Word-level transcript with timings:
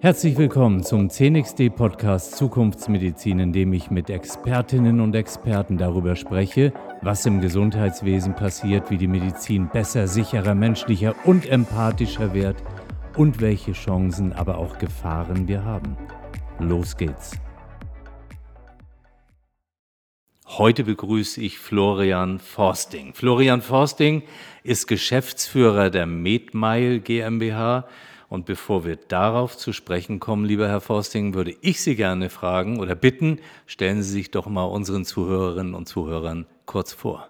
Herzlich 0.00 0.38
willkommen 0.38 0.82
zum 0.82 1.10
CNXD 1.10 1.70
Podcast 1.70 2.36
Zukunftsmedizin, 2.36 3.38
in 3.38 3.52
dem 3.52 3.72
ich 3.72 3.90
mit 3.90 4.10
Expertinnen 4.10 5.00
und 5.00 5.14
Experten 5.14 5.76
darüber 5.76 6.16
spreche, 6.16 6.72
was 7.02 7.26
im 7.26 7.40
Gesundheitswesen 7.40 8.34
passiert, 8.34 8.90
wie 8.90 8.96
die 8.96 9.06
Medizin 9.06 9.68
besser, 9.68 10.08
sicherer, 10.08 10.54
menschlicher 10.54 11.14
und 11.24 11.48
empathischer 11.48 12.34
wird 12.34 12.56
und 13.16 13.40
welche 13.40 13.72
Chancen, 13.72 14.32
aber 14.32 14.58
auch 14.58 14.78
Gefahren 14.78 15.46
wir 15.46 15.64
haben. 15.64 15.96
Los 16.58 16.96
geht's. 16.96 17.38
Heute 20.56 20.82
begrüße 20.82 21.42
ich 21.42 21.58
Florian 21.58 22.38
Forsting. 22.38 23.12
Florian 23.12 23.60
Forsting 23.60 24.22
ist 24.64 24.88
Geschäftsführer 24.88 25.90
der 25.90 26.06
MedMile 26.06 27.00
GmbH 27.00 27.86
und 28.30 28.46
bevor 28.46 28.86
wir 28.86 28.96
darauf 28.96 29.58
zu 29.58 29.74
sprechen 29.74 30.20
kommen, 30.20 30.46
lieber 30.46 30.66
Herr 30.66 30.80
Forsting, 30.80 31.34
würde 31.34 31.54
ich 31.60 31.82
Sie 31.82 31.96
gerne 31.96 32.30
fragen 32.30 32.80
oder 32.80 32.94
bitten, 32.94 33.40
stellen 33.66 34.02
Sie 34.02 34.10
sich 34.10 34.30
doch 34.30 34.46
mal 34.46 34.64
unseren 34.64 35.04
Zuhörerinnen 35.04 35.74
und 35.74 35.86
Zuhörern 35.86 36.46
kurz 36.64 36.94
vor. 36.94 37.28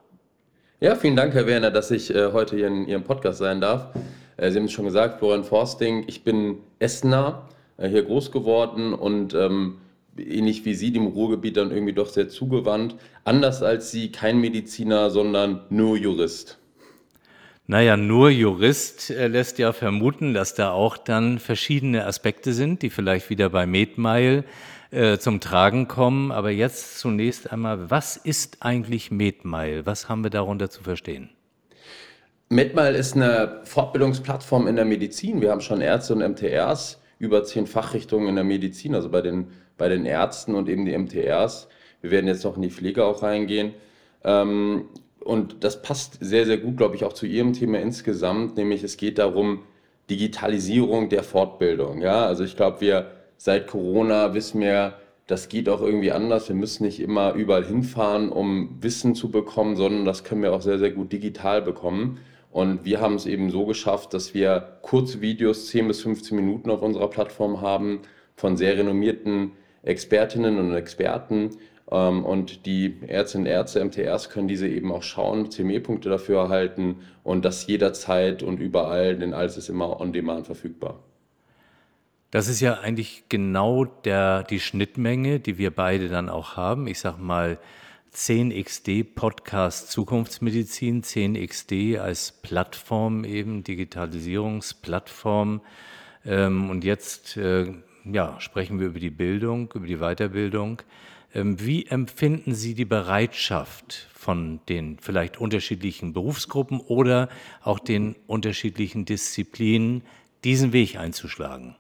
Ja, 0.79 0.95
vielen 0.95 1.17
Dank, 1.17 1.35
Herr 1.35 1.49
Werner, 1.49 1.73
dass 1.73 1.91
ich 1.91 2.15
äh, 2.15 2.33
heute 2.33 2.55
hier 2.55 2.69
in 2.69 2.87
Ihrem 2.87 3.03
Podcast 3.03 3.41
sein 3.41 3.61
darf. 3.61 3.89
Äh, 4.37 4.53
Sie 4.53 4.59
haben 4.59 4.67
es 4.67 4.73
schon 4.73 4.85
gesagt, 4.85 5.19
Florian 5.19 5.43
Forsting, 5.43 6.05
ich 6.07 6.23
bin 6.23 6.59
Essener, 6.79 7.49
äh, 7.79 7.89
hier 7.89 8.05
groß 8.05 8.31
geworden 8.31 8.95
und 8.95 9.35
ähm, 9.35 9.79
ähnlich 10.19 10.65
wie 10.65 10.75
Sie 10.75 10.93
dem 10.93 11.07
Ruhrgebiet 11.07 11.57
dann 11.57 11.71
irgendwie 11.71 11.93
doch 11.93 12.09
sehr 12.09 12.29
zugewandt. 12.29 12.97
Anders 13.25 13.63
als 13.63 13.91
Sie, 13.91 14.13
kein 14.13 14.39
Mediziner, 14.41 15.11
sondern 15.11 15.63
nur 15.71 15.97
Jurist. 15.97 16.59
Naja, 17.67 17.99
nur 17.99 18.31
Jurist 18.31 19.11
äh, 19.11 19.29
lässt 19.29 19.59
ja 19.59 19.73
vermuten, 19.73 20.33
dass 20.33 20.55
da 20.55 20.71
auch 20.71 20.97
dann 20.97 21.39
verschiedene 21.39 22.07
Aspekte 22.07 22.55
sind, 22.55 22.81
die 22.81 22.89
vielleicht 22.89 23.29
wieder 23.29 23.51
bei 23.51 23.67
MedMile 23.67 24.45
äh, 24.91 25.19
zum 25.19 25.41
Tragen 25.41 25.87
kommen. 25.87 26.33
Aber 26.33 26.51
jetzt 26.51 26.99
zunächst 26.99 27.53
einmal, 27.53 27.91
was 27.91 28.17
ist 28.17 28.59
eigentlich 28.61 29.11
MedMile? 29.11 29.85
Was 29.85 30.09
haben 30.09 30.23
wir 30.23 30.31
darunter 30.31 30.71
zu 30.71 30.83
verstehen? 30.83 31.29
MedMile 32.49 32.97
ist 32.97 33.15
eine 33.15 33.61
Fortbildungsplattform 33.65 34.67
in 34.67 34.77
der 34.77 34.87
Medizin. 34.87 35.43
Wir 35.43 35.51
haben 35.51 35.61
schon 35.61 35.83
Ärzte 35.83 36.15
und 36.15 36.21
MTRs, 36.21 36.99
über 37.19 37.45
zehn 37.45 37.67
Fachrichtungen 37.67 38.29
in 38.29 38.37
der 38.37 38.45
Medizin, 38.45 38.95
also 38.95 39.11
bei 39.11 39.21
den, 39.21 39.49
bei 39.79 39.89
den 39.89 40.05
Ärzten 40.05 40.55
und 40.55 40.69
eben 40.69 40.85
die 40.85 40.97
MTRs. 40.97 41.69
Wir 42.03 42.11
werden 42.11 42.27
jetzt 42.27 42.45
noch 42.45 42.57
in 42.57 42.63
die 42.63 42.71
Pflege 42.71 43.05
auch 43.05 43.23
reingehen. 43.23 43.73
Ähm, 44.25 44.89
und 45.21 45.65
das 45.65 45.83
passt 45.83 46.19
sehr, 46.21 46.47
sehr 46.47 46.59
gut, 46.59 46.77
glaube 46.77 46.97
ich, 46.97 47.05
auch 47.05 47.13
zu 47.13 47.27
Ihrem 47.27 47.53
Thema 47.53 47.81
insgesamt, 47.81 48.57
nämlich 48.57 48.83
es 48.83 48.97
geht 48.97 49.19
darum, 49.19 49.61
Digitalisierung 50.11 51.09
der 51.09 51.23
Fortbildung. 51.23 52.01
Ja, 52.01 52.25
also 52.27 52.45
ich 52.45 52.57
glaube, 52.57 52.81
wir 52.81 53.11
seit 53.37 53.67
Corona 53.67 54.35
wissen 54.35 54.61
wir, 54.61 54.95
das 55.27 55.51
geht 55.51 55.69
auch 55.69 55.83
irgendwie 55.83 56.13
anders. 56.13 56.49
Wir 56.49 56.57
müssen 56.57 56.85
nicht 56.85 57.01
immer 57.01 57.35
überall 57.35 57.65
hinfahren, 57.65 58.31
um 58.31 58.79
Wissen 58.81 59.15
zu 59.15 59.31
bekommen, 59.31 59.77
sondern 59.77 60.07
das 60.07 60.25
können 60.25 60.43
wir 60.43 60.55
auch 60.55 60.63
sehr, 60.63 60.79
sehr 60.79 60.91
gut 60.91 61.13
digital 61.13 61.61
bekommen. 61.61 62.19
Und 62.51 62.87
wir 62.87 63.01
haben 63.01 63.17
es 63.17 63.27
eben 63.27 63.51
so 63.51 63.67
geschafft, 63.67 64.15
dass 64.15 64.33
wir 64.33 64.79
kurze 64.81 65.21
Videos, 65.21 65.67
10 65.67 65.87
bis 65.89 66.01
15 66.01 66.35
Minuten 66.35 66.71
auf 66.71 66.81
unserer 66.81 67.11
Plattform 67.11 67.61
haben, 67.61 68.01
von 68.37 68.57
sehr 68.57 68.79
renommierten 68.79 69.53
Expertinnen 69.89 70.59
und 70.59 70.75
Experten, 70.75 71.51
ähm, 71.91 72.25
und 72.25 72.67
die 72.67 72.97
Ärztinnen 73.07 73.47
und 73.47 73.53
Ärzte, 73.53 73.85
MTRs, 73.85 74.31
können 74.31 74.49
diese 74.49 74.69
eben 74.69 74.93
auch 74.93 75.03
schauen, 75.03 75.51
CME-Punkte 75.51 76.09
dafür 76.09 76.43
erhalten 76.43 76.97
und 77.25 77.45
das 77.45 77.67
jederzeit 77.67 78.43
und 78.43 78.61
überall, 78.61 79.17
denn 79.17 79.33
alles 79.33 79.57
ist 79.57 79.69
immer 79.69 80.01
on 80.01 80.13
demand 80.13 80.47
verfügbar. 80.47 80.99
Das 82.31 82.47
ist 82.49 82.61
ja 82.61 82.75
eigentlich 82.75 83.25
genau 83.31 83.87
der, 83.87 84.43
die 84.43 84.61
Schnittmenge, 84.61 85.41
die 85.41 85.57
wir 85.57 85.71
beide 85.71 86.09
dann 86.09 86.29
auch 86.29 86.57
haben. 86.57 86.87
Ich 86.87 86.99
sag 86.99 87.19
mal 87.19 87.59
10xD 88.15 89.15
Podcast 89.15 89.91
Zukunftsmedizin, 89.91 91.03
10xD 91.03 91.99
als 91.99 92.33
Plattform 92.33 93.25
eben, 93.25 93.65
Digitalisierungsplattform. 93.65 95.63
Ähm, 96.27 96.69
und 96.69 96.85
jetzt 96.85 97.39
äh, 97.39 97.73
ja, 98.05 98.37
sprechen 98.41 98.81
wir 98.81 98.89
über 98.89 99.01
die 99.01 99.11
Bildung, 99.11 99.73
über 99.75 99.87
die 99.87 99.99
Weiterbildung. 99.99 100.83
Ähm, 101.35 101.65
wie 101.65 101.87
empfinden 101.87 102.55
Sie 102.55 102.75
die 102.75 102.85
Bereitschaft 102.85 104.09
von 104.15 104.61
den 104.69 104.99
vielleicht 104.99 105.39
unterschiedlichen 105.39 106.13
Berufsgruppen 106.13 106.81
oder 106.81 107.29
auch 107.63 107.79
den 107.79 108.17
unterschiedlichen 108.27 109.05
Disziplinen, 109.05 110.03
diesen 110.45 110.73
Weg 110.73 110.99
einzuschlagen? 110.99 111.77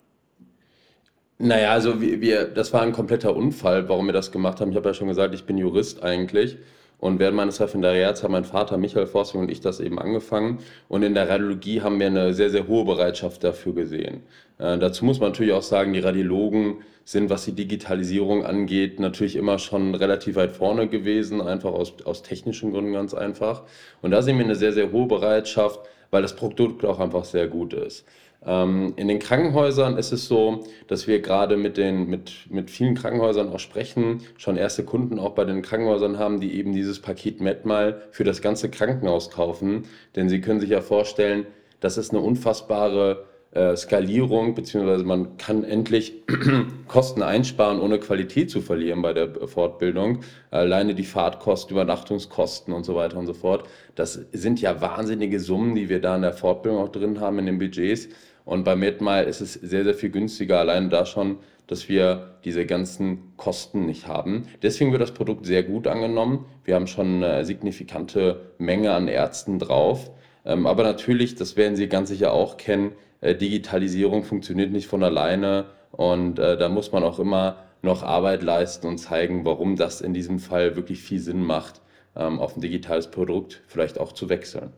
Naja, 1.38 1.70
also 1.70 2.00
wir, 2.00 2.20
wir, 2.20 2.44
das 2.44 2.72
war 2.72 2.82
ein 2.82 2.92
kompletter 2.92 3.34
Unfall, 3.34 3.88
warum 3.88 4.06
wir 4.06 4.12
das 4.12 4.32
gemacht 4.32 4.60
haben. 4.60 4.70
Ich 4.70 4.76
habe 4.76 4.88
ja 4.88 4.94
schon 4.94 5.08
gesagt, 5.08 5.34
ich 5.34 5.44
bin 5.44 5.56
Jurist 5.56 6.02
eigentlich. 6.02 6.58
Und 6.98 7.20
während 7.20 7.36
meines 7.36 7.60
Referendariats 7.60 8.22
haben 8.22 8.32
mein 8.32 8.44
Vater 8.44 8.76
Michael 8.76 9.06
Forsting 9.06 9.42
und 9.42 9.50
ich 9.50 9.60
das 9.60 9.78
eben 9.78 9.98
angefangen. 9.98 10.58
Und 10.88 11.04
in 11.04 11.14
der 11.14 11.28
Radiologie 11.28 11.80
haben 11.80 12.00
wir 12.00 12.08
eine 12.08 12.34
sehr, 12.34 12.50
sehr 12.50 12.66
hohe 12.66 12.84
Bereitschaft 12.84 13.44
dafür 13.44 13.72
gesehen. 13.72 14.22
Äh, 14.58 14.78
dazu 14.78 15.04
muss 15.04 15.20
man 15.20 15.30
natürlich 15.30 15.52
auch 15.52 15.62
sagen, 15.62 15.92
die 15.92 16.00
Radiologen 16.00 16.78
sind, 17.04 17.30
was 17.30 17.44
die 17.44 17.52
Digitalisierung 17.52 18.44
angeht, 18.44 19.00
natürlich 19.00 19.36
immer 19.36 19.58
schon 19.58 19.94
relativ 19.94 20.36
weit 20.36 20.50
vorne 20.50 20.88
gewesen, 20.88 21.40
einfach 21.40 21.72
aus, 21.72 21.94
aus 22.04 22.22
technischen 22.22 22.72
Gründen 22.72 22.92
ganz 22.92 23.14
einfach. 23.14 23.62
Und 24.02 24.10
da 24.10 24.20
sehen 24.20 24.36
wir 24.36 24.44
eine 24.44 24.56
sehr, 24.56 24.72
sehr 24.72 24.92
hohe 24.92 25.06
Bereitschaft, 25.06 25.80
weil 26.10 26.22
das 26.22 26.36
Produkt 26.36 26.84
auch 26.84 26.98
einfach 26.98 27.24
sehr 27.24 27.46
gut 27.46 27.72
ist. 27.72 28.04
Ähm, 28.44 28.94
in 28.96 29.08
den 29.08 29.18
Krankenhäusern 29.18 29.96
ist 29.96 30.12
es 30.12 30.28
so, 30.28 30.64
dass 30.86 31.06
wir 31.06 31.20
gerade 31.20 31.56
mit, 31.56 31.76
den, 31.76 32.08
mit, 32.08 32.46
mit 32.50 32.70
vielen 32.70 32.94
Krankenhäusern 32.94 33.48
auch 33.52 33.58
sprechen, 33.58 34.22
schon 34.36 34.56
erste 34.56 34.84
Kunden 34.84 35.18
auch 35.18 35.34
bei 35.34 35.44
den 35.44 35.62
Krankenhäusern 35.62 36.18
haben, 36.18 36.40
die 36.40 36.54
eben 36.54 36.72
dieses 36.72 37.00
Paket 37.00 37.40
MedMal 37.40 38.02
für 38.10 38.24
das 38.24 38.40
ganze 38.40 38.70
Krankenhaus 38.70 39.30
kaufen. 39.30 39.84
Denn 40.14 40.28
Sie 40.28 40.40
können 40.40 40.60
sich 40.60 40.70
ja 40.70 40.80
vorstellen, 40.80 41.46
das 41.80 41.98
ist 41.98 42.10
eine 42.10 42.20
unfassbare 42.20 43.26
äh, 43.52 43.76
Skalierung, 43.76 44.54
beziehungsweise 44.54 45.04
man 45.04 45.36
kann 45.38 45.64
endlich 45.64 46.22
Kosten 46.88 47.22
einsparen, 47.22 47.80
ohne 47.80 47.98
Qualität 47.98 48.50
zu 48.50 48.60
verlieren 48.60 49.00
bei 49.00 49.12
der 49.14 49.48
Fortbildung. 49.48 50.20
Alleine 50.50 50.94
die 50.94 51.04
Fahrtkosten, 51.04 51.72
Übernachtungskosten 51.74 52.74
und 52.74 52.84
so 52.84 52.94
weiter 52.94 53.16
und 53.16 53.26
so 53.26 53.34
fort. 53.34 53.64
Das 53.94 54.20
sind 54.32 54.60
ja 54.60 54.80
wahnsinnige 54.80 55.40
Summen, 55.40 55.74
die 55.74 55.88
wir 55.88 56.00
da 56.00 56.16
in 56.16 56.22
der 56.22 56.34
Fortbildung 56.34 56.82
auch 56.82 56.90
drin 56.90 57.20
haben, 57.20 57.38
in 57.38 57.46
den 57.46 57.58
Budgets. 57.58 58.08
Und 58.44 58.64
bei 58.64 58.76
MedMile 58.76 59.24
ist 59.24 59.40
es 59.40 59.54
sehr, 59.54 59.84
sehr 59.84 59.94
viel 59.94 60.10
günstiger, 60.10 60.58
allein 60.58 60.88
da 60.90 61.04
schon, 61.04 61.38
dass 61.66 61.88
wir 61.88 62.38
diese 62.44 62.64
ganzen 62.64 63.34
Kosten 63.36 63.86
nicht 63.86 64.06
haben. 64.08 64.46
Deswegen 64.62 64.90
wird 64.90 65.02
das 65.02 65.12
Produkt 65.12 65.46
sehr 65.46 65.62
gut 65.62 65.86
angenommen. 65.86 66.46
Wir 66.64 66.74
haben 66.74 66.86
schon 66.86 67.22
eine 67.22 67.44
signifikante 67.44 68.52
Menge 68.58 68.92
an 68.92 69.06
Ärzten 69.06 69.58
drauf. 69.58 70.10
Ähm, 70.44 70.66
aber 70.66 70.82
natürlich, 70.82 71.34
das 71.34 71.56
werden 71.56 71.76
Sie 71.76 71.88
ganz 71.88 72.08
sicher 72.08 72.32
auch 72.32 72.56
kennen, 72.56 72.92
Digitalisierung 73.22 74.24
funktioniert 74.24 74.70
nicht 74.70 74.86
von 74.86 75.02
alleine 75.02 75.66
und 75.92 76.38
äh, 76.38 76.56
da 76.56 76.68
muss 76.68 76.92
man 76.92 77.02
auch 77.02 77.18
immer 77.18 77.56
noch 77.82 78.02
Arbeit 78.02 78.42
leisten 78.42 78.86
und 78.86 78.98
zeigen, 78.98 79.44
warum 79.44 79.76
das 79.76 80.00
in 80.00 80.14
diesem 80.14 80.38
Fall 80.38 80.76
wirklich 80.76 81.00
viel 81.00 81.20
Sinn 81.20 81.42
macht, 81.42 81.80
ähm, 82.16 82.40
auf 82.40 82.56
ein 82.56 82.60
digitales 82.60 83.10
Produkt 83.10 83.62
vielleicht 83.66 83.98
auch 83.98 84.12
zu 84.12 84.28
wechseln. 84.28 84.72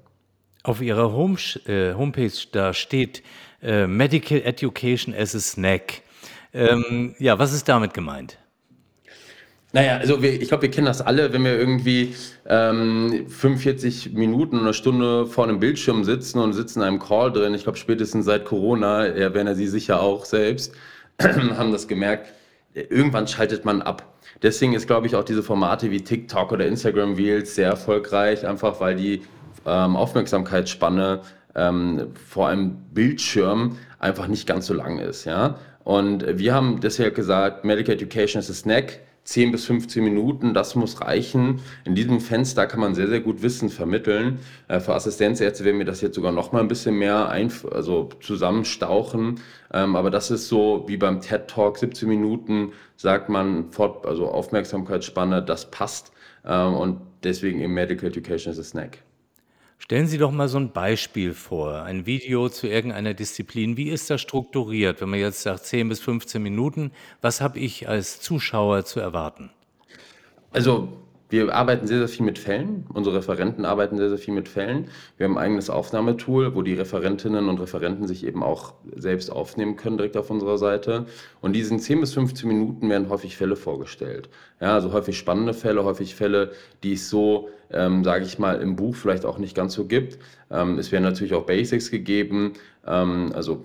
Auf 0.62 0.82
Ihrer 0.82 1.12
Home, 1.12 1.38
äh, 1.66 1.94
Homepage, 1.94 2.32
da 2.52 2.74
steht 2.74 3.22
äh, 3.62 3.86
Medical 3.86 4.42
Education 4.42 5.14
as 5.14 5.34
a 5.34 5.40
Snack. 5.40 6.02
Ähm, 6.52 7.14
ja, 7.18 7.38
was 7.38 7.52
ist 7.52 7.68
damit 7.68 7.94
gemeint? 7.94 8.38
Naja, 9.72 9.98
also 9.98 10.20
wir, 10.20 10.40
ich 10.40 10.48
glaube, 10.48 10.62
wir 10.62 10.70
kennen 10.70 10.86
das 10.86 11.00
alle, 11.00 11.32
wenn 11.32 11.44
wir 11.44 11.56
irgendwie 11.56 12.14
ähm, 12.48 13.26
45 13.28 14.12
Minuten 14.14 14.60
oder 14.60 14.72
Stunde 14.72 15.26
vor 15.26 15.44
einem 15.44 15.60
Bildschirm 15.60 16.02
sitzen 16.02 16.40
und 16.40 16.54
sitzen 16.54 16.80
in 16.80 16.86
einem 16.86 16.98
Call 16.98 17.30
drin. 17.30 17.54
Ich 17.54 17.62
glaube, 17.62 17.78
spätestens 17.78 18.24
seit 18.24 18.44
Corona, 18.44 19.16
ja, 19.16 19.32
werden 19.32 19.54
Sie 19.54 19.68
sicher 19.68 20.00
auch 20.00 20.24
selbst, 20.24 20.74
haben 21.22 21.70
das 21.70 21.86
gemerkt, 21.86 22.32
irgendwann 22.74 23.28
schaltet 23.28 23.64
man 23.64 23.80
ab. 23.80 24.18
Deswegen 24.42 24.72
ist, 24.72 24.88
glaube 24.88 25.06
ich, 25.06 25.14
auch 25.14 25.24
diese 25.24 25.42
Formate 25.42 25.90
wie 25.90 26.00
TikTok 26.00 26.50
oder 26.50 26.66
Instagram 26.66 27.14
Reels 27.14 27.54
sehr 27.54 27.68
erfolgreich, 27.68 28.46
einfach 28.46 28.80
weil 28.80 28.96
die 28.96 29.22
ähm, 29.66 29.96
Aufmerksamkeitsspanne 29.96 31.20
ähm, 31.54 32.08
vor 32.28 32.48
einem 32.48 32.76
Bildschirm 32.92 33.76
einfach 33.98 34.26
nicht 34.26 34.46
ganz 34.48 34.66
so 34.66 34.74
lang 34.74 34.98
ist. 34.98 35.26
Ja? 35.26 35.58
Und 35.84 36.38
wir 36.38 36.54
haben 36.54 36.80
deshalb 36.80 37.14
gesagt, 37.14 37.64
Medical 37.64 37.94
Education 37.94 38.40
ist 38.40 38.50
a 38.50 38.54
Snack 38.54 39.00
10 39.24 39.52
bis 39.52 39.66
15 39.66 40.02
Minuten, 40.02 40.54
das 40.54 40.74
muss 40.74 41.00
reichen. 41.00 41.60
In 41.84 41.94
diesem 41.94 42.20
Fenster 42.20 42.66
kann 42.66 42.80
man 42.80 42.94
sehr, 42.94 43.08
sehr 43.08 43.20
gut 43.20 43.42
Wissen 43.42 43.68
vermitteln. 43.68 44.38
Äh, 44.68 44.80
für 44.80 44.94
Assistenzärzte 44.94 45.64
werden 45.64 45.78
wir 45.78 45.84
das 45.84 46.00
jetzt 46.00 46.14
sogar 46.14 46.32
noch 46.32 46.52
mal 46.52 46.60
ein 46.60 46.68
bisschen 46.68 46.96
mehr 46.96 47.28
also 47.28 48.08
zusammenstauchen. 48.20 49.40
Ähm, 49.72 49.96
aber 49.96 50.10
das 50.10 50.30
ist 50.30 50.48
so 50.48 50.84
wie 50.88 50.96
beim 50.96 51.20
TED 51.20 51.48
Talk, 51.48 51.78
17 51.78 52.08
Minuten, 52.08 52.72
sagt 52.96 53.28
man, 53.28 53.66
also 54.04 54.28
Aufmerksamkeitsspanne, 54.28 55.42
das 55.42 55.70
passt. 55.70 56.12
Ähm, 56.44 56.74
und 56.74 57.00
deswegen 57.22 57.60
im 57.60 57.74
Medical 57.74 58.08
Education 58.08 58.52
ist 58.52 58.58
a 58.58 58.64
Snack. 58.64 58.98
Stellen 59.80 60.06
Sie 60.06 60.18
doch 60.18 60.30
mal 60.30 60.46
so 60.46 60.58
ein 60.58 60.72
Beispiel 60.72 61.32
vor, 61.34 61.82
ein 61.82 62.04
Video 62.06 62.48
zu 62.50 62.68
irgendeiner 62.68 63.14
Disziplin. 63.14 63.76
Wie 63.78 63.88
ist 63.88 64.10
das 64.10 64.20
strukturiert? 64.20 65.00
Wenn 65.00 65.08
man 65.08 65.18
jetzt 65.18 65.42
sagt 65.42 65.64
10 65.64 65.88
bis 65.88 66.00
15 66.00 66.40
Minuten, 66.40 66.92
was 67.22 67.40
habe 67.40 67.58
ich 67.58 67.88
als 67.88 68.20
Zuschauer 68.20 68.84
zu 68.84 69.00
erwarten? 69.00 69.50
Also, 70.52 70.92
wir 71.30 71.54
arbeiten 71.54 71.86
sehr, 71.86 71.98
sehr 71.98 72.08
viel 72.08 72.26
mit 72.26 72.38
Fällen. 72.38 72.86
Unsere 72.92 73.16
Referenten 73.16 73.64
arbeiten 73.64 73.96
sehr, 73.96 74.08
sehr 74.08 74.18
viel 74.18 74.34
mit 74.34 74.48
Fällen. 74.48 74.88
Wir 75.16 75.24
haben 75.24 75.38
ein 75.38 75.44
eigenes 75.44 75.70
Aufnahmetool, 75.70 76.54
wo 76.54 76.62
die 76.62 76.74
Referentinnen 76.74 77.48
und 77.48 77.60
Referenten 77.60 78.06
sich 78.06 78.26
eben 78.26 78.42
auch 78.42 78.74
selbst 78.96 79.30
aufnehmen 79.30 79.76
können, 79.76 79.96
direkt 79.96 80.16
auf 80.16 80.30
unserer 80.30 80.58
Seite. 80.58 81.06
Und 81.40 81.54
diesen 81.54 81.78
10 81.78 82.00
bis 82.00 82.14
15 82.14 82.48
Minuten 82.48 82.88
werden 82.90 83.08
häufig 83.08 83.36
Fälle 83.36 83.56
vorgestellt. 83.56 84.28
Ja, 84.60 84.74
also 84.74 84.92
häufig 84.92 85.16
spannende 85.16 85.54
Fälle, 85.54 85.84
häufig 85.84 86.14
Fälle, 86.16 86.50
die 86.82 86.94
es 86.94 87.08
so, 87.08 87.48
ähm, 87.72 88.02
sage 88.02 88.24
ich 88.24 88.38
mal, 88.38 88.60
im 88.60 88.74
Buch 88.74 88.96
vielleicht 88.96 89.24
auch 89.24 89.38
nicht 89.38 89.54
ganz 89.54 89.74
so 89.74 89.86
gibt. 89.86 90.18
Ähm, 90.50 90.78
es 90.78 90.90
werden 90.90 91.04
natürlich 91.04 91.34
auch 91.34 91.46
Basics 91.46 91.90
gegeben, 91.90 92.54
ähm, 92.86 93.30
also 93.34 93.64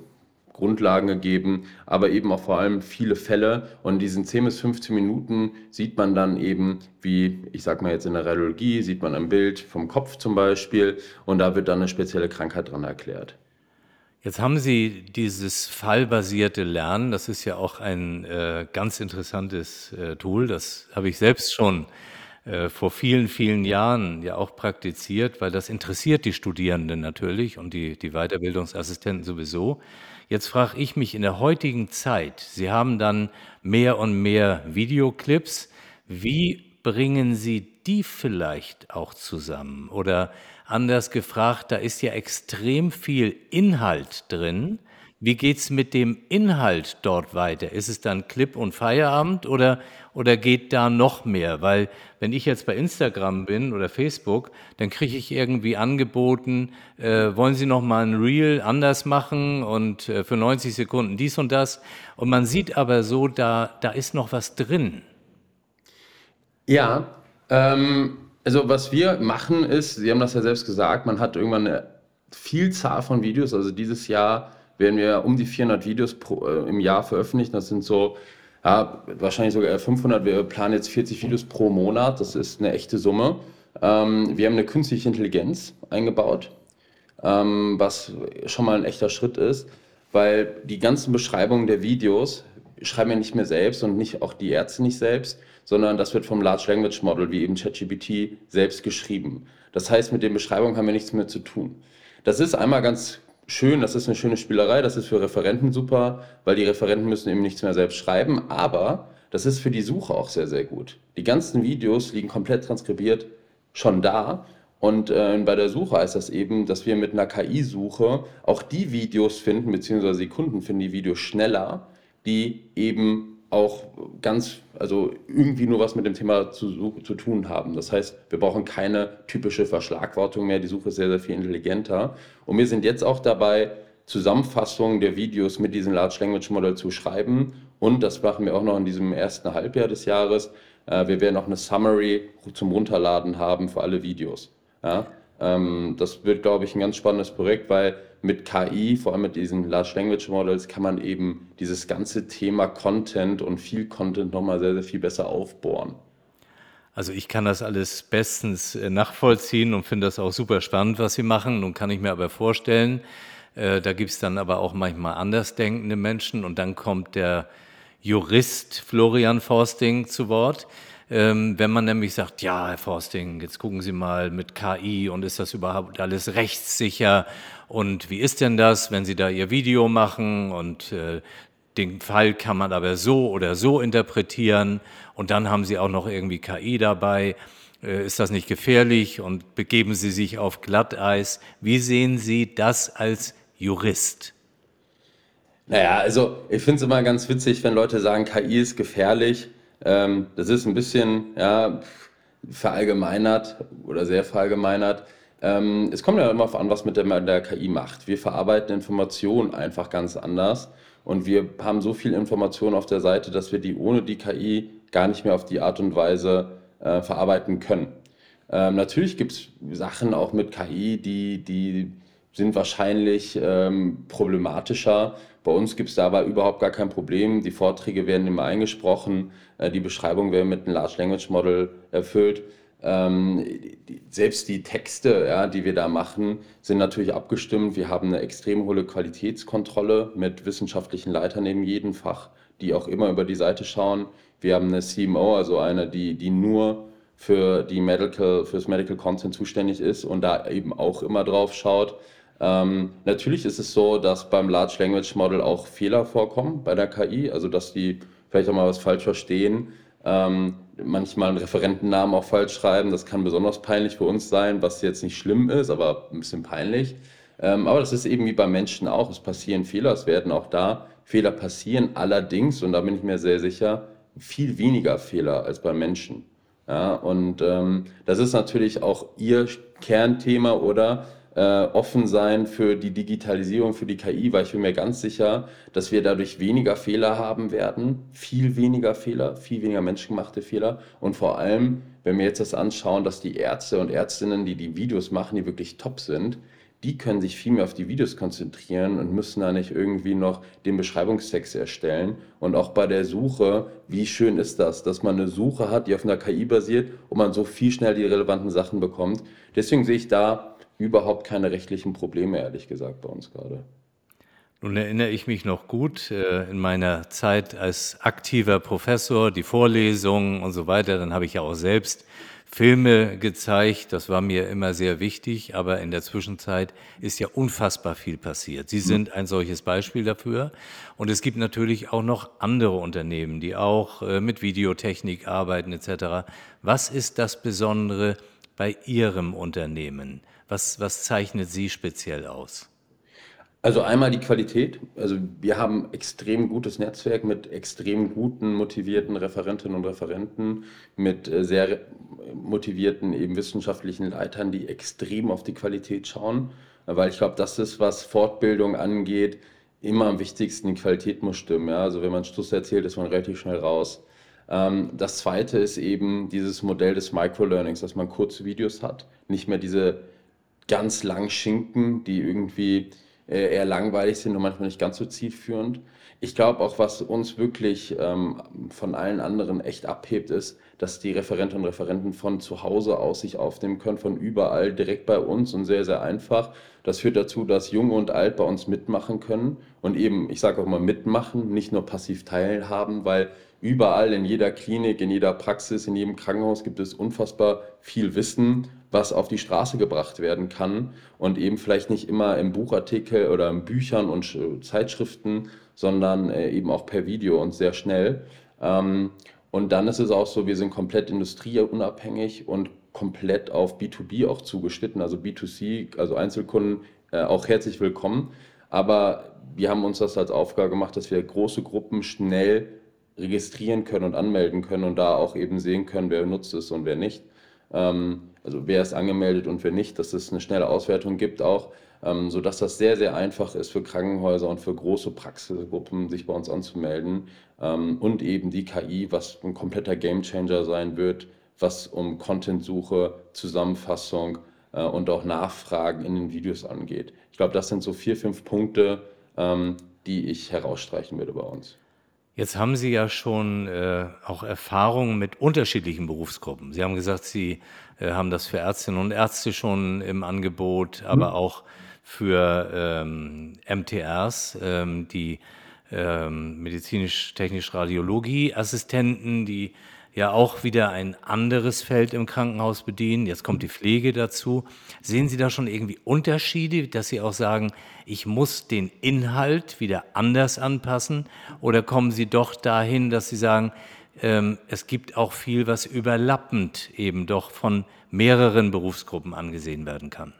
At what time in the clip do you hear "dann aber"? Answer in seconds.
164.19-164.59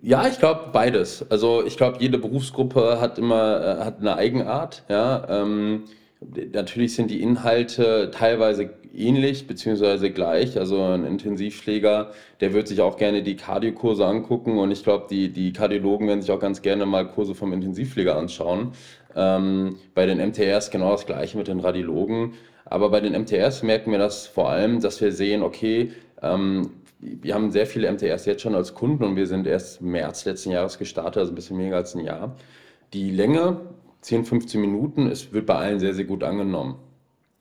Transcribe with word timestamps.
Ja, 0.00 0.28
ich 0.28 0.38
glaube 0.38 0.70
beides. 0.72 1.28
Also 1.30 1.64
ich 1.64 1.76
glaube, 1.76 1.98
jede 2.00 2.18
Berufsgruppe 2.18 3.00
hat 3.00 3.18
immer 3.18 3.80
äh, 3.80 3.84
hat 3.84 3.98
eine 3.98 4.14
Eigenart. 4.14 4.84
Ja, 4.88 5.26
ähm, 5.28 5.84
Natürlich 6.20 6.94
sind 6.94 7.10
die 7.10 7.20
Inhalte 7.20 8.10
teilweise 8.12 8.70
ähnlich 8.94 9.46
beziehungsweise 9.46 10.10
gleich. 10.10 10.58
Also 10.58 10.82
ein 10.82 11.04
Intensivpfleger, 11.04 12.12
der 12.40 12.54
wird 12.54 12.68
sich 12.68 12.80
auch 12.80 12.96
gerne 12.96 13.22
die 13.22 13.36
Kardiokurse 13.36 14.06
angucken 14.06 14.58
und 14.58 14.70
ich 14.70 14.82
glaube, 14.82 15.06
die, 15.10 15.30
die 15.30 15.52
Kardiologen 15.52 16.08
werden 16.08 16.22
sich 16.22 16.30
auch 16.30 16.40
ganz 16.40 16.62
gerne 16.62 16.86
mal 16.86 17.06
Kurse 17.06 17.34
vom 17.34 17.52
Intensivpfleger 17.52 18.16
anschauen. 18.16 18.72
Ähm, 19.14 19.76
bei 19.94 20.06
den 20.06 20.18
MTRs 20.18 20.70
genau 20.70 20.92
das 20.92 21.06
gleiche 21.06 21.36
mit 21.36 21.48
den 21.48 21.60
Radiologen. 21.60 22.32
Aber 22.64 22.90
bei 22.90 23.00
den 23.00 23.12
MTRs 23.12 23.62
merken 23.62 23.92
wir 23.92 23.98
das 23.98 24.26
vor 24.26 24.50
allem, 24.50 24.80
dass 24.80 25.00
wir 25.00 25.12
sehen, 25.12 25.42
okay, 25.42 25.92
ähm, 26.22 26.70
wir 26.98 27.34
haben 27.34 27.50
sehr 27.50 27.66
viele 27.66 27.90
MTRs 27.92 28.24
jetzt 28.24 28.42
schon 28.42 28.54
als 28.54 28.74
Kunden 28.74 29.04
und 29.04 29.16
wir 29.16 29.26
sind 29.26 29.46
erst 29.46 29.82
März 29.82 30.24
letzten 30.24 30.50
Jahres 30.50 30.78
gestartet, 30.78 31.18
also 31.18 31.32
ein 31.32 31.34
bisschen 31.34 31.58
weniger 31.58 31.76
als 31.76 31.94
ein 31.94 32.04
Jahr. 32.04 32.34
Die 32.92 33.10
Länge 33.10 33.60
10, 34.00 34.24
15 34.24 34.60
Minuten, 34.60 35.06
es 35.08 35.32
wird 35.32 35.46
bei 35.46 35.56
allen 35.56 35.80
sehr, 35.80 35.94
sehr 35.94 36.04
gut 36.04 36.22
angenommen. 36.22 36.76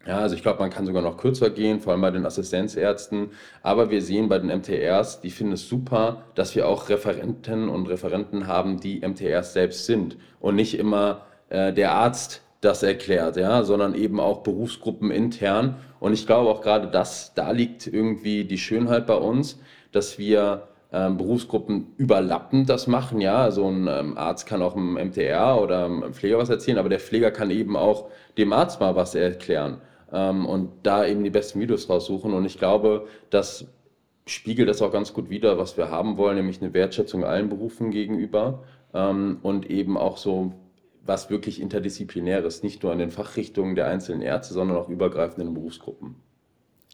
Ja, 0.08 0.20
also 0.20 0.36
ich 0.36 0.44
glaube, 0.44 0.60
man 0.60 0.70
kann 0.70 0.86
sogar 0.86 1.02
noch 1.02 1.18
kürzer 1.18 1.50
gehen, 1.50 1.80
vor 1.80 1.92
allem 1.92 2.02
bei 2.02 2.12
den 2.12 2.28
Assistenzärzten. 2.28 3.32
Aber 3.64 3.90
wir 3.90 4.04
sehen 4.04 4.30
bei 4.30 4.38
den 4.38 4.56
MTRs, 4.56 5.22
die 5.22 5.32
finden 5.32 5.54
es 5.54 5.68
super, 5.68 6.24
dass 6.36 6.56
wir 6.56 6.68
auch 6.68 6.90
Referenten 6.90 7.70
und 7.70 7.90
Referenten 7.90 8.46
haben, 8.46 8.80
die 8.80 9.00
MTRs 9.00 9.54
selbst 9.54 9.86
sind 9.88 10.18
und 10.40 10.56
nicht 10.56 10.78
immer 10.78 11.26
äh, 11.50 11.74
der 11.74 11.94
Arzt 11.94 12.42
das 12.62 12.84
erklärt, 12.84 13.36
ja, 13.38 13.64
sondern 13.64 13.96
eben 13.96 14.20
auch 14.20 14.44
Berufsgruppen 14.44 15.10
intern. 15.10 15.78
Und 16.00 16.14
ich 16.14 16.28
glaube 16.28 16.50
auch 16.52 16.62
gerade 16.62 16.88
das, 16.88 17.34
da 17.34 17.52
liegt 17.52 17.88
irgendwie 17.88 18.46
die 18.46 18.58
Schönheit 18.60 19.08
bei 19.08 19.16
uns, 19.16 19.60
dass 19.92 20.20
wir 20.20 20.68
ähm, 20.96 21.18
Berufsgruppen 21.18 21.88
überlappend 21.98 22.70
das 22.70 22.88
machen. 22.88 23.20
Ja, 23.20 23.38
also 23.40 23.68
ein 23.68 23.88
ähm, 23.88 24.18
Arzt 24.18 24.48
kann 24.48 24.62
auch 24.62 24.76
einem 24.76 24.94
MTR 24.94 25.62
oder 25.62 25.86
einem 25.86 26.14
Pfleger 26.14 26.38
was 26.38 26.50
erzählen, 26.50 26.78
aber 26.78 26.90
der 26.90 27.00
Pfleger 27.00 27.32
kann 27.32 27.52
eben 27.52 27.76
auch 27.76 28.10
dem 28.38 28.54
Arzt 28.54 28.80
mal 28.80 28.96
was 28.96 29.14
erklären. 29.14 29.82
ähm, 30.14 30.46
und 30.46 30.70
da 30.84 31.06
eben 31.06 31.24
die 31.24 31.30
besten 31.30 31.60
Videos 31.60 31.90
raussuchen. 31.90 32.34
Und 32.34 32.46
ich 32.46 32.58
glaube, 32.58 33.08
das 33.30 33.68
spiegelt 34.26 34.70
das 34.70 34.82
auch 34.82 34.92
ganz 34.92 35.14
gut 35.14 35.30
wider, 35.30 35.58
was 35.58 35.78
wir 35.78 35.90
haben 35.90 36.18
wollen, 36.18 36.38
nämlich 36.38 36.62
eine 36.62 36.74
Wertschätzung 36.74 37.26
allen 37.26 37.50
Berufen 37.50 37.92
gegenüber 37.92 38.64
ähm, 38.94 39.40
und 39.44 39.70
eben 39.70 39.98
auch 39.98 40.18
so 40.18 40.54
was 41.06 41.30
wirklich 41.30 41.62
interdisziplinäres, 41.62 42.64
nicht 42.64 42.82
nur 42.84 42.92
an 42.92 42.98
den 42.98 43.12
Fachrichtungen 43.12 43.76
der 43.76 43.88
einzelnen 43.88 44.22
Ärzte, 44.22 44.54
sondern 44.54 44.78
auch 44.78 44.90
übergreifend 44.90 45.40
in 45.40 45.50
den 45.50 45.54
Berufsgruppen. 45.54 46.16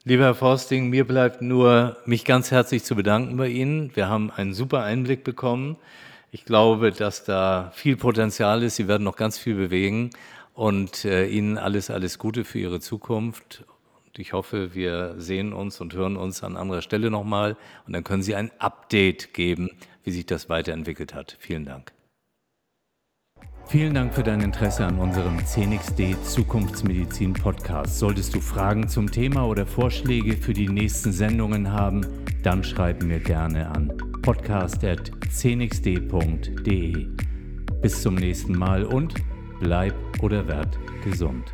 Lieber 0.04 0.24
Herr 0.24 0.34
Forsting, 0.34 0.90
mir 0.90 1.06
bleibt 1.06 1.44
nur, 1.44 1.96
mich 2.06 2.26
ganz 2.26 2.50
herzlich 2.50 2.84
zu 2.84 2.96
bedanken 2.96 3.38
bei 3.38 3.50
Ihnen. 3.50 3.96
Wir 3.96 4.10
haben 4.10 4.32
einen 4.32 4.56
super 4.56 4.82
Einblick 4.82 5.24
bekommen. 5.24 5.78
Ich 6.32 6.44
glaube, 6.44 6.92
dass 6.92 7.24
da 7.24 7.72
viel 7.76 7.98
Potenzial 7.98 8.64
ist. 8.64 8.78
Sie 8.78 8.88
werden 8.88 9.04
noch 9.04 9.16
ganz 9.16 9.38
viel 9.38 9.54
bewegen 9.54 10.10
und 10.56 11.06
äh, 11.06 11.28
Ihnen 11.28 11.60
alles, 11.60 11.92
alles 11.92 12.18
Gute 12.18 12.46
für 12.46 12.58
Ihre 12.58 12.80
Zukunft. 12.80 13.64
Und 14.08 14.18
ich 14.18 14.34
hoffe, 14.34 14.74
wir 14.74 15.14
sehen 15.20 15.54
uns 15.54 15.80
und 15.80 15.94
hören 15.94 16.18
uns 16.18 16.42
an 16.42 16.58
anderer 16.58 16.82
Stelle 16.82 17.12
nochmal 17.12 17.56
und 17.86 17.94
dann 17.94 18.04
können 18.04 18.24
Sie 18.24 18.34
ein 18.34 18.50
Update 18.58 19.36
geben, 19.36 19.70
wie 20.04 20.10
sich 20.10 20.26
das 20.26 20.50
weiterentwickelt 20.50 21.14
hat. 21.14 21.38
Vielen 21.40 21.66
Dank. 21.66 21.94
Vielen 23.72 23.94
Dank 23.94 24.14
für 24.14 24.22
dein 24.22 24.42
Interesse 24.42 24.86
an 24.86 25.00
unserem 25.00 25.38
10xD 25.38 26.22
Zukunftsmedizin 26.24 27.32
Podcast. 27.32 28.00
Solltest 28.00 28.36
du 28.36 28.42
Fragen 28.42 28.90
zum 28.90 29.10
Thema 29.10 29.48
oder 29.48 29.66
Vorschläge 29.66 30.36
für 30.36 30.52
die 30.52 30.68
nächsten 30.68 31.14
Sendungen 31.14 31.72
haben, 31.72 32.06
dann 32.44 32.66
schreib 32.66 33.02
mir 33.02 33.22
gerne 33.22 33.70
an 33.70 33.94
podcast.10xd.de. 34.24 37.08
Bis 37.82 38.02
zum 38.02 38.16
nächsten 38.16 38.58
Mal 38.58 38.84
und 38.84 39.14
bleib 39.62 39.96
oder 40.22 40.46
werd 40.50 40.78
gesund. 41.06 41.54